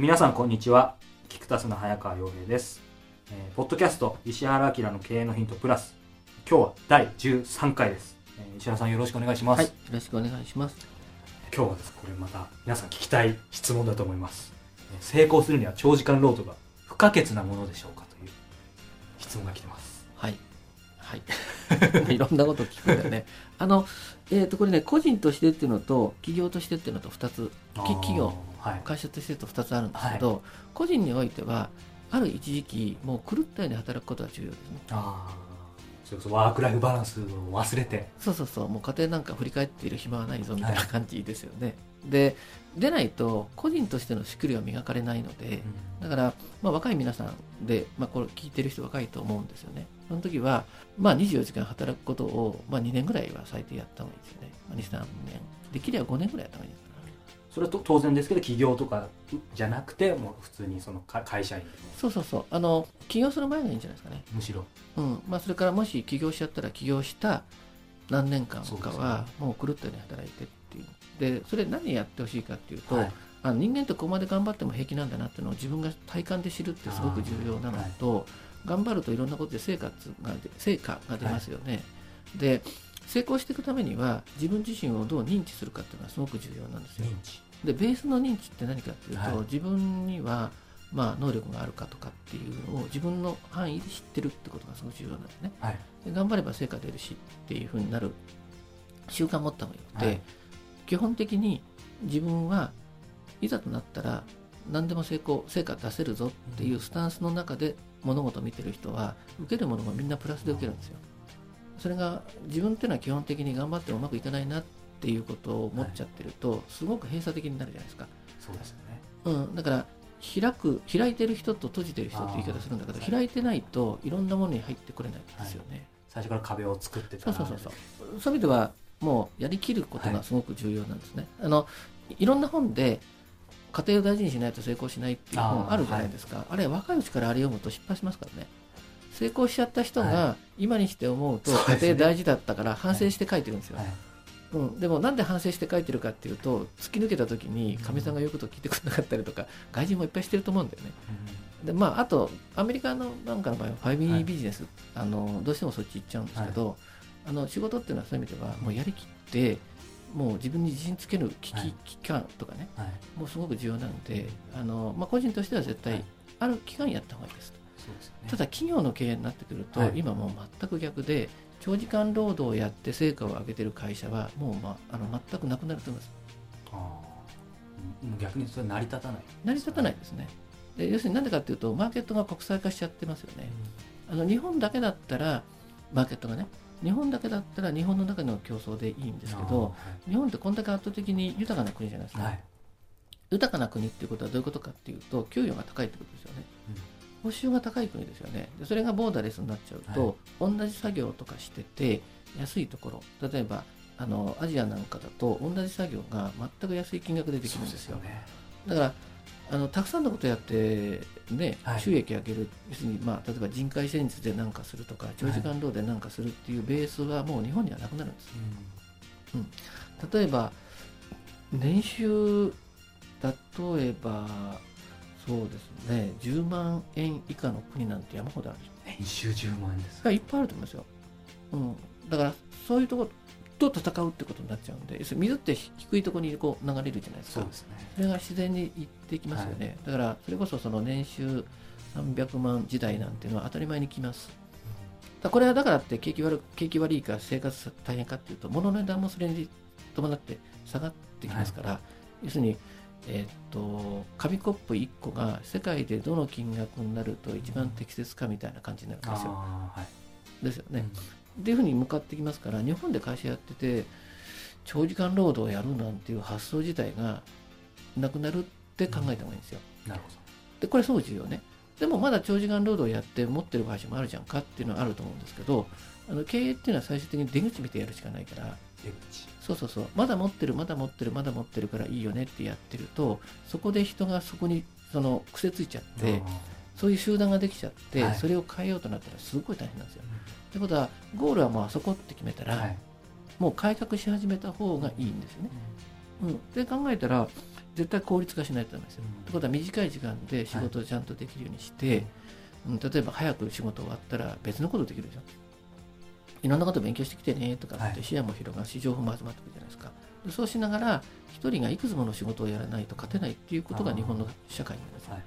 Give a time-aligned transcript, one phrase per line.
[0.00, 0.94] 皆さんこんにちは。
[1.28, 2.80] キクタスの早川洋平です、
[3.30, 5.94] えーポッドキャスト石原明の経営のヒントプラス。
[6.48, 10.76] 今日は第13回です、えー石原さんよろしくお願いします、はい、よろしくお願いします。
[11.54, 14.54] 今日はですこれまた皆さん聞きたい質問だと思います、
[14.90, 16.54] えー成功するには長時間労働が
[16.86, 18.30] 不可欠なものでしょうかという
[19.18, 20.06] 質問が来てます。
[20.16, 20.34] はい。
[20.96, 21.22] はい。
[22.14, 23.26] いろんなこと聞くんだよね。
[23.58, 23.86] あの、
[24.30, 28.49] えっ、と、これね、個人としてっていうのと、企業としてっていうのと2つ、き企業、はい
[28.84, 30.42] 会社としてと2つあるんですけど、
[30.74, 31.70] 個人においては、
[32.10, 34.78] ある一時期、もう狂ったように働くことが重要ですね。
[34.90, 35.50] ああ
[36.10, 41.76] それこそワークライフバランスを忘れてそうそうそう、もう家庭なんか振り返っている暇はないぞみたいな感じですよね。
[42.04, 42.34] で、
[42.76, 45.62] でないと、個人としての仕組みは磨かれないので、
[46.00, 49.86] だから、まあ、若い皆さんで、まあ、これ聞いてる人若いと思うんですよね。
[50.08, 50.64] その時は、
[50.98, 54.50] まあ、24時間働くことを、まあ、2年ぐらいは最低やった方がいいですよね。
[54.68, 55.40] まあ、2、3年。
[55.72, 56.89] できれば5年ぐらいやった方がいいですか
[57.50, 59.08] それはと当然ですけど企業とか
[59.54, 61.64] じゃなくてもう普通にそのか会社員。
[61.96, 62.44] そうそうそう。
[62.50, 64.22] あの、起業する前がいいんじゃないですかね。
[64.32, 64.64] むしろ。
[64.96, 65.22] うん。
[65.28, 67.42] まあ、それからもし起業しちゃったら起業した
[68.08, 71.40] 何年間かは、もう狂ったように働いてっていう。
[71.40, 73.12] で、それ何やってほしいかっていうと、はい。
[73.42, 78.26] あの人間ってここまで頑張っても平気なんだなっていうのを自分が体感で知るってすごく重要なのと、
[78.66, 79.92] 頑張るといろんなことで成果が
[80.42, 81.82] 出成果が出ますよね、
[82.36, 82.62] で
[83.10, 87.06] 成功していくためには自分自身をどう認知するかっていうのはすごく重要なんですよ。
[87.06, 87.42] 認知。
[87.64, 89.38] でベースの認知って何かっていうと、はい。
[89.40, 90.52] 自分には
[90.92, 95.50] まあ能力があるかとかっていうのを自分の範囲で知ってるってことがすごく重要なんですね。
[95.58, 95.78] はい。
[96.04, 98.12] で頑張れば成果出るしっていうふうになる
[99.08, 100.20] 習慣を持った方がよくて、はい。
[100.86, 101.62] 基本的に
[102.02, 102.70] 自分は
[103.40, 104.22] いざとなったら
[104.70, 110.96] 何でも成功成果出せるぞっていうスタンスの中で物事を見てる人は受けるものがみんなプラスで受けるんですよ
[111.80, 114.64] それが自分っていうのは基本的に頑張ってもうまくいかないなっ
[115.00, 118.06] ていうことを思っちゃってると、すごく閉鎖的になるじゃないですか、
[118.38, 119.00] そうですよね。
[119.24, 119.86] うん、だから
[120.34, 128.20] 開く開いてる人と閉じてる人って言い方するんだけど開いてないといろんなものに入ってこれないんですよね、最初から壁を作ってたそうそうそうそう。
[128.20, 128.34] そう。
[128.34, 131.26] いう意味では、もうやりきることがすごく重要なんですね。
[131.40, 131.66] あの、
[132.18, 133.00] いろんな本で、
[133.72, 136.44] 家庭を大事にしないと成功しないっていう本あるじゃないですか。
[136.50, 138.48] あれ、若いうちからあれ読むと失敗しますからね。
[139.12, 143.78] 成功しちゃった人はが、今にして思うと、家庭大事だったから反省して書いてるんですよ。
[143.78, 143.86] はい。
[144.52, 150.90] うん、でもなんで反省して書いてるかっていうと突き抜けた時にかみさんが言うことを聞いてくれなかったりとか外人もいっぱいしてると思うんだよね。
[151.64, 154.22] でまあ、あとアメリカのなんかの場合はファイビはい。
[154.22, 154.64] ービジネス、
[154.94, 156.76] あのどうしてもそっち行っちゃうんですけど、
[157.26, 159.58] あの仕事っていうのはそういう意味ではもうやりきって
[160.14, 161.74] もう自分に自信つける危機,、はい。
[161.84, 163.18] 期間とかねはい。
[163.18, 166.04] もうすごく重要なのであの、まあ、個人としては絶対はい。
[166.40, 167.52] ある期間やった方がいいです、
[168.28, 169.92] ただ企業の経営になってくると、はい。
[169.94, 170.30] 今もう
[170.60, 171.28] 全く逆で
[171.60, 176.12] 長時間労働をやって成果を上げてる会社はもう、まあ、あの全くなくなると思います。
[176.72, 177.00] あ
[178.20, 179.22] 逆にそれ成り立たない。
[179.44, 180.28] 成り立たないですね。
[180.76, 183.48] で要するになんでかっていうとマーケットが国際化しちゃってますよね、
[184.10, 185.42] あの日本だけだったら
[185.92, 186.46] マーケットがね
[186.82, 189.74] 日本だけだったら日本の中の競争でいいんですけど
[190.08, 192.32] 日本ってこんだけ圧倒的に豊かな国じゃないですか、はい。
[192.32, 192.44] はい
[193.32, 196.44] 豊かな国っていうことはどういうことかっていうと給与が高いってことですよね、
[197.22, 198.48] 報酬が高い国ですよね。
[198.58, 202.00] でそれがボーダレスになっちゃうと、同じ作業とかしてて
[202.38, 202.90] 安いとこ
[203.20, 203.64] ろ例えば
[203.98, 206.30] あのアジアなんかだと同じ作業が
[206.60, 207.96] 全く安い金額でできるんですよ。
[207.96, 208.22] ね。
[208.66, 208.92] だから
[209.52, 211.00] あのたくさんのことやって、
[211.30, 211.80] ねはい。
[211.80, 218.28] 収益上げる要するに、まあ、例えば人海戦術で何かするとか長時間労働で何かするっていうベースはもう日本にはなくなるんです。
[220.12, 220.52] 例えば
[221.52, 222.52] 年収
[223.22, 223.32] 例
[223.88, 224.26] えば
[225.26, 226.12] そうですね。
[226.20, 230.84] 10万円以下の国なんて山ほどあるでしょ年収10万円ですがいっぱいあると思いますよ、
[231.52, 231.76] うん、
[232.08, 232.34] だから
[232.66, 233.04] そういうとこ
[233.60, 237.40] ろと戦うってことになっちゃうんで水って低いところにこう流れるじゃないですか。
[237.40, 237.68] そうですね。
[237.96, 241.44] それが自然にいっていきますよね、だからそれこそその年収
[241.94, 244.30] 300万時代なんていうのは当たり前に来ます。
[245.22, 249.48] これはだからって景気悪景気悪いか生活大変かっていうと物の値段もそれに
[249.94, 251.80] 伴って下がってきますから、
[252.22, 252.56] 要するに
[253.06, 259.32] えーっと紙コップ1個が世界でどの金額になると一番適切かみたいな感じになるんですよ。
[259.32, 260.88] はいですよね。
[261.40, 263.84] っていうふうに向かってきますから日本で会社やってて
[264.64, 267.22] 長時間労働をやるなんていう発想自体が
[267.96, 269.60] なくなるって考えた方がいいんですよ。
[269.86, 270.08] なるほ
[270.60, 271.42] でこれそう重要ね。
[271.78, 275.66] でもまだ長時間労働やって持ってる会社もあるじゃんかっていうのはあると思うんですけど
[276.10, 278.54] あの経営っていうのは最終的に出口見てやるしかないから
[279.40, 279.86] そうそうそう。
[279.94, 286.22] まだ持ってるまだ持ってるまだ持ってるからいいよねってやってるとそこで人がそこにその癖ついちゃって
[286.76, 288.14] そういう集団ができちゃって、はい。
[288.14, 290.02] それを変えようとなったらすごい大変なんですよ。
[290.50, 292.76] ってことはゴールはもうあそこって決めたら、はい。
[293.38, 295.50] もう改革し始めた方がいいんですよね。
[296.22, 297.28] うん、で考えたら
[297.74, 299.04] 絶対効率化しないとダメですよ。
[299.04, 299.22] うん。
[299.22, 302.04] ってことは短い時間で仕事をちゃんとできるようにして、
[302.68, 305.20] うん、例えば早く仕事終わったら別のことできるでしょ。
[306.42, 309.90] いろんなこと勉強してきてねとかっはいて視野も広がるし情報も集まってくるじゃないですか。
[310.24, 311.02] でそうしながら
[311.32, 315.14] 一人がいくつもの仕事をやらないと勝てないっていうことが日本の社会になりますよ。
[315.14, 315.22] はい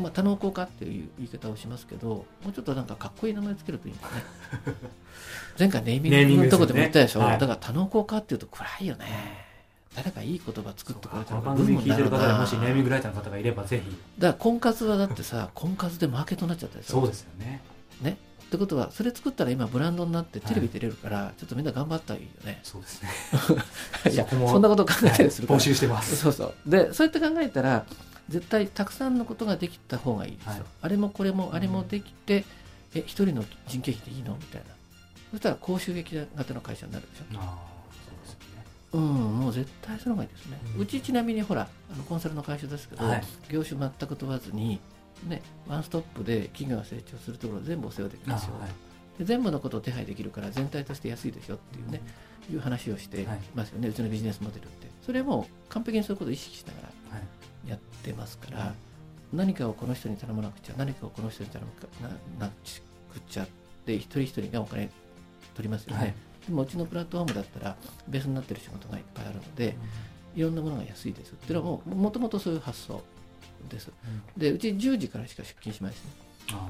[0.00, 4.14] まあ、多能工化っていう言い方をしますけど、もうちょっとなんかかっこいい名前つけるといいんだね。
[5.56, 7.20] 前回ネーミングのとこでも言ったでしょ。
[7.20, 9.44] はいだから多能工化っていうと暗いよね。
[9.94, 17.00] 誰かいい言葉作ってくれたらこの番組聞いてる方でもしネーミンググライターの方がいればぜひだから婚活はだってさ、婚活でマーケットになっちゃったでしょ。
[17.00, 17.62] そうですよね
[18.02, 18.16] ね。
[18.54, 22.60] ってことは、それ作ったら今ブランドになってテレビ出れるから、ちょっとみんな頑張ったらいいよね。
[22.62, 23.08] そうですね
[24.12, 25.60] いや、そこもそんなこと考えたりするから。
[25.60, 26.70] 募集してますそうそう。
[26.70, 27.84] で、そうやって考えたら、
[28.28, 30.50] 絶対たくさんのことができた方がいいですよ。
[30.52, 32.44] はいあれもこれもあれもできて、
[32.94, 34.66] え、一人の人件費でいいのみたいな。
[35.32, 37.24] そしたら高収益型の会社になるでしょ。
[37.40, 37.58] ああ
[38.06, 40.58] そうですよねうん、もう絶対その方がいいですね。
[40.76, 41.62] うんうちちなみにほら、
[41.92, 44.78] あのコンサルの会社ですけど、はい業種全く問わずに、
[45.26, 48.54] ね、ワンストップで企業が成長するところ全部お世話できますよ。
[48.58, 48.70] あはい
[49.18, 52.02] で全部のことを手配できるから全体として安いでしょっていうね、
[52.52, 53.40] いう話をしてはい。
[53.54, 54.88] ますよね、うちのビジネスモデルって。
[55.06, 56.80] それも完璧にそういうことを意識しなが
[57.12, 57.22] らは
[57.66, 57.68] い。
[57.70, 58.74] やってますから、はい
[59.32, 61.64] 何かをこの人に頼まなくちゃ、何かをこの人に頼
[62.00, 63.48] まなくちゃっ
[63.84, 64.90] て、一人一人がお金
[65.54, 65.98] 取りますよね。
[65.98, 66.14] はい。
[66.46, 67.76] でもうちのプラットフォームだったら、
[68.06, 69.76] ベースになってる仕事がいっぱいあるので、
[70.36, 71.32] いろんなものが安いです。
[71.32, 73.02] っていうのはもう、もともとそういう発想
[73.68, 73.90] です。
[74.36, 76.10] で、うち10時からしか出勤しないですね。
[76.52, 76.68] あ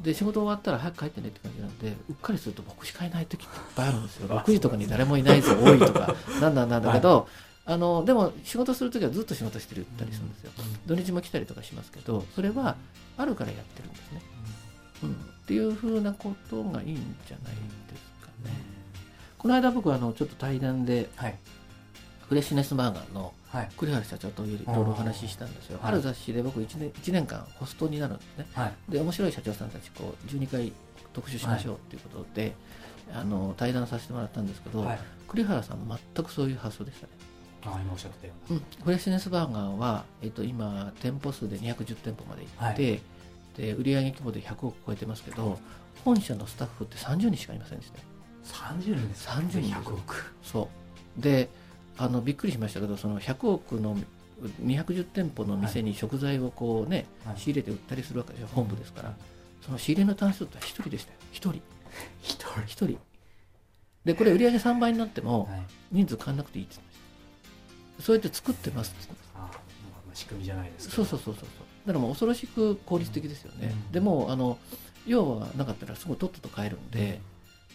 [0.00, 4.28] で、仕事終わったら早く帰ってねって感じなんで、うっかりすると僕しかいない時っていっぱいあるんですよ。
[4.28, 7.28] 6時とかに誰もいないぞ、多いとか、 なんだなんだけど、
[7.64, 10.52] あの、でも仕事するときはずっと仕事してるったりするんですよ。
[10.86, 12.76] 土日も来たりとかしますけど、それは
[13.16, 14.22] あるからやってるんですね。
[15.02, 15.14] うん、っ
[15.46, 18.52] ていうふうなことがいいんじゃないですかね。
[19.36, 21.38] この間僕はあのちょっと対談ではい
[22.28, 23.68] フレッシュネスバーガーのはい。
[23.78, 25.78] 栗原社長といろいろお話ししたんですよ。
[25.80, 25.92] はい。
[25.92, 28.46] ある雑誌で僕1年 ,1 年間ホストになるんですね。
[28.52, 28.92] はい。
[28.92, 30.72] で面白い社長さんたちこう12回
[31.14, 32.54] 特集しましょうっていうことで、
[33.14, 34.98] あの対談させてもらったんですけど、はい。
[35.28, 35.78] 栗原さん
[36.14, 37.12] 全くそういう発想でしたね。
[37.64, 43.00] ああ今おっしゃってたよううん、フレッシュネスバーガーは、えっと、今店舗数で210店舗まで行って、
[43.56, 45.58] で売上規模で100億超えてますけど
[46.04, 48.04] 本社のスタッフって30人しかいませんでしたよ。
[48.76, 50.34] な30人です30人です100億。
[50.42, 50.68] そ
[51.18, 51.20] う。
[51.20, 51.48] で
[51.98, 53.96] あのびっくりしましたけどその100億の
[54.64, 57.38] 210店舗の店に食材をこうね、はい。
[57.38, 59.14] 仕入れて売ったりするわけですよ本部ですから。
[59.60, 61.18] その仕入れの単数って1人でしたよ。
[61.32, 61.52] 1人。
[62.22, 62.46] 一人。
[62.60, 62.98] 1人。
[64.04, 65.62] でこれ売上3倍になってもはい。
[65.90, 68.02] 人数変わんなくていいって言ってました。
[68.04, 69.60] そうやって作ってますって言ってました。
[70.14, 71.04] 仕組みじゃないですけど。
[71.04, 71.48] そうそうそうそう
[71.86, 73.92] だからもう恐ろしく効率的ですよね、うん。
[73.92, 74.58] でもあの
[75.06, 77.20] 用はなかったらすぐとっとと買えるんで、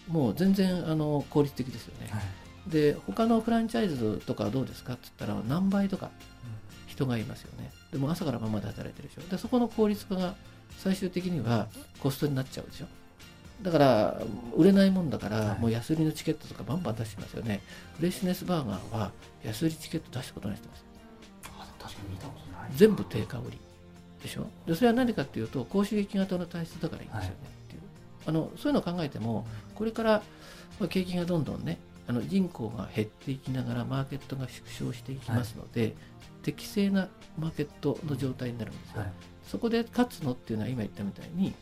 [0.07, 2.21] もう全然あの効率的ですよね、はい
[2.67, 6.11] で他のフランチャイズとかはどうですかって言ったら何倍とか
[6.87, 7.71] 人がいますよね。
[7.91, 9.21] でも朝から晩まで働いてるでしょ。
[9.29, 10.35] でそこの効率化が
[10.77, 11.67] 最終的には
[11.99, 12.87] コストになっちゃうでしょ。
[13.61, 14.21] だから
[14.55, 15.59] 売れないもんだから、はい。
[15.59, 17.61] もう安売りのチケットとかバンバン出してますよね。
[17.97, 19.11] フレッシュネスバーガーは
[19.43, 20.85] 安売りチケット出したことない人です。
[22.75, 23.59] 全部定価売り。
[24.21, 24.47] でしょ。
[24.65, 27.35] でそれは何かっていうと高収益型の体質だからいいんですよね、
[27.67, 27.81] っていう。
[28.25, 30.23] あのそういうのを考えてもこれから
[30.79, 35.95] まあ景気がどんどんねあの人口が減っていきながらマーケットが縮小していきますので、
[36.41, 37.07] 適正な
[37.39, 39.11] マーケットの状態になるんですよ、はい。
[39.47, 41.53] そこで勝つのっていうのは今言ったみたいに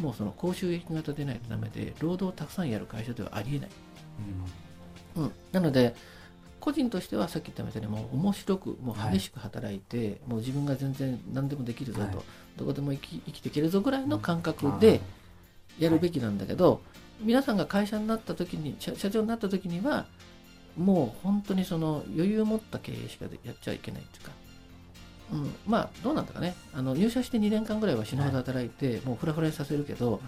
[0.00, 3.70] もうその高収益型でないとダメで労働をたくさんやる会社ではありえない、
[5.16, 5.94] うん、なので
[6.60, 12.16] 個人としてはさっき言ったみたいにもう面白くもう激しく働いて、もう自分が全然何でもできるぞと、はい。
[12.56, 15.00] どこでも生き生きていけるぞぐらいの感覚で
[15.78, 16.80] やるべきなんだけど、
[17.20, 20.06] 皆さんが会社になった時に社社長になった時には
[20.76, 24.30] もう本当にその余裕を持った経営しかやっちゃいけないっていうか、
[25.32, 26.54] うん、まあどうなんだかね。
[26.72, 30.20] あの入社して2年間ぐらいは死ぬほど働いて、もうフラフラにさせるけど、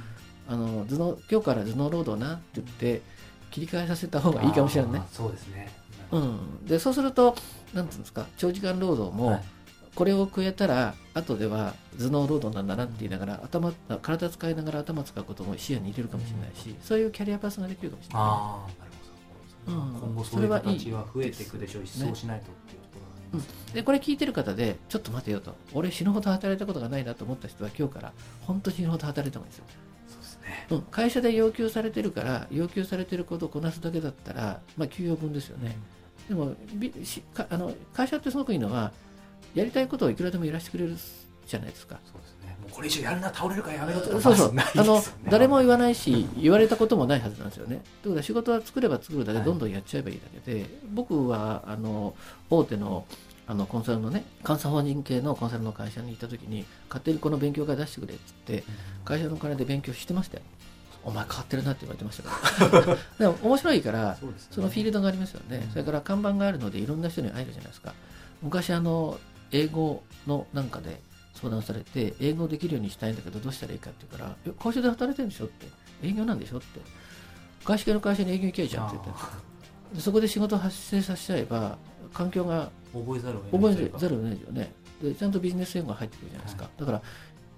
[0.49, 3.03] あの頭脳今日から頭脳労働なって言って
[3.51, 5.03] 切り替えさせた方がいいかもしれないね。
[5.13, 5.71] そうですね。
[6.11, 7.37] うん、でそうすると
[7.73, 9.45] なんていうんですか長時間労働も、はい
[9.95, 18.23] これを食えたら後では頭脳労働なんだなって言いながら頭体使いながら頭使うことも視野に入れるかもしれないし、そういうキャリアパスができるかもしれない。
[18.23, 18.93] ああ、なる
[19.67, 19.79] ほど。
[19.79, 20.01] うん。
[20.01, 21.47] 今後そういう形は増えてい。
[21.47, 25.55] くでしょうし、ねそうしないとっていうところがありますねでこれ聞いてる方でちょっと待てよと。
[25.75, 29.65] 俺死ぬほど働いたことがないなと思った人は今日から本当に死ぬほど働いた方がいいですよ、
[30.69, 35.77] そうん、会社で要求されてるから要求されてることをこなすだけだったら、まあ、給与分ですよね。
[36.29, 38.93] でもびしかあの会社ってすごくいいのは
[39.55, 40.97] やりたいことをいくらでもやらせてくれる
[41.47, 41.99] じゃないですか。
[42.05, 42.57] そうですね。
[42.63, 44.55] もうこれ以上やるな、倒れるからやめろとか、そうそう。
[44.57, 47.83] あの誰も言わないし 言われたこともないはずなんですよね。
[48.03, 49.47] ということは仕事は作れば作るだけはい。
[49.47, 52.15] どんどんやっちゃえばいいだけで、僕はあの
[52.49, 53.05] 大手の
[53.47, 58.67] あのコンサルのね監査法人系のコンサルの会社にいた時に勝手にこの勉強会出してくれって言って
[59.05, 60.45] 会社のお金で勉強してましたよ。
[61.03, 62.97] お前変わってるなって言われてましたから。
[63.19, 64.33] でも面白いからそね。
[64.53, 67.93] そのフィールドがありますよね、それから看板があるのでいろんな人に会えるじゃないですか。
[68.43, 69.19] 昔あの
[69.53, 71.01] 英語のなんかで
[71.35, 75.67] 相談されて英語できるようにしたいんだけどどうしたらいいかって言うからえ会社で働いてるんでしょって。
[76.03, 76.81] 営業なんでしょって。
[77.65, 79.23] 外資系の会社に営業行けじゃんって言って。
[79.23, 79.39] あ
[79.95, 81.77] でそこで仕事を発生させちゃえば
[82.15, 84.73] 環境がー覚えざるを得ないですよね。
[85.03, 87.03] でちゃんとビジネス英語が入ってくるじゃないですか、だから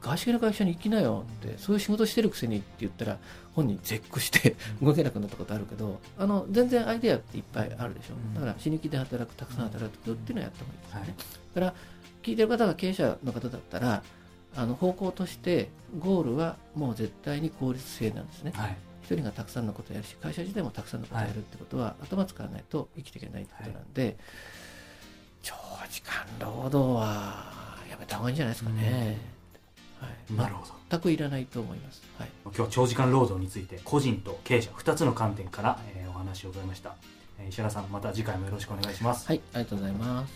[0.03, 3.19] 外資系の会社に行きなよってそういう仕事してるくせにって言ったら
[3.55, 8.35] 本人絶句して動けなくなったことあるけどあの全然アイデアっていっぱいあるでしょ、うん。
[8.35, 11.15] だから死ぬ気で働くたくさん働くっていうのをやった方がいいですよね、はい。
[11.55, 11.75] だから
[12.23, 14.03] 聞いてる方が経営者の方だったら
[14.57, 18.53] あの方向としてゴールはもう絶対に効率性なんですね。
[18.55, 18.77] はい。
[19.05, 24.17] 一人がたくさんのことをやるし会社自体もたくさんのことをやるってことは、頭使わないと生きていけないってことなんで、
[25.43, 25.55] 長
[25.91, 29.19] 時間労働はやめた方がいいんじゃないですかね、
[30.03, 30.73] はい、なるほど。
[30.91, 36.95] 全くいらないと思います、はい、今日は長時間労働について個人と経営者2つの観点から、えーお話を伺いました、
[37.39, 40.33] えー石原さんまた次回もよろしくお願いします、はい、ありがとうございます。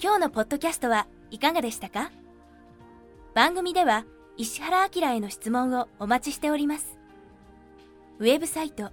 [0.00, 2.10] 今日のポッドキャストはいかがでしたか？
[3.34, 4.04] 番組では
[4.36, 6.98] 石原明への質問をお待ちしております。
[8.20, 8.92] ウェブサイト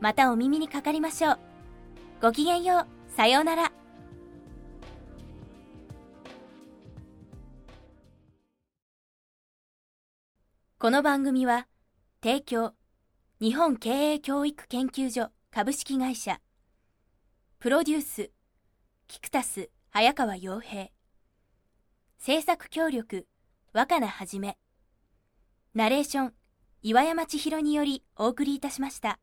[0.00, 1.38] またお耳にかかりましょう。
[2.22, 2.86] ごきげんよう。
[3.16, 3.72] さようなら。
[10.78, 11.66] この番組は
[12.22, 12.74] 提供
[13.40, 16.40] 日本経営教育研究所株式会社
[17.58, 18.30] プロデュース
[19.08, 20.90] キクタス早川洋平
[22.18, 23.26] 制作協力
[23.72, 24.56] 若菜はじめ
[25.74, 26.32] ナレーション
[26.82, 29.18] 岩山千尋によりお送りいたしました。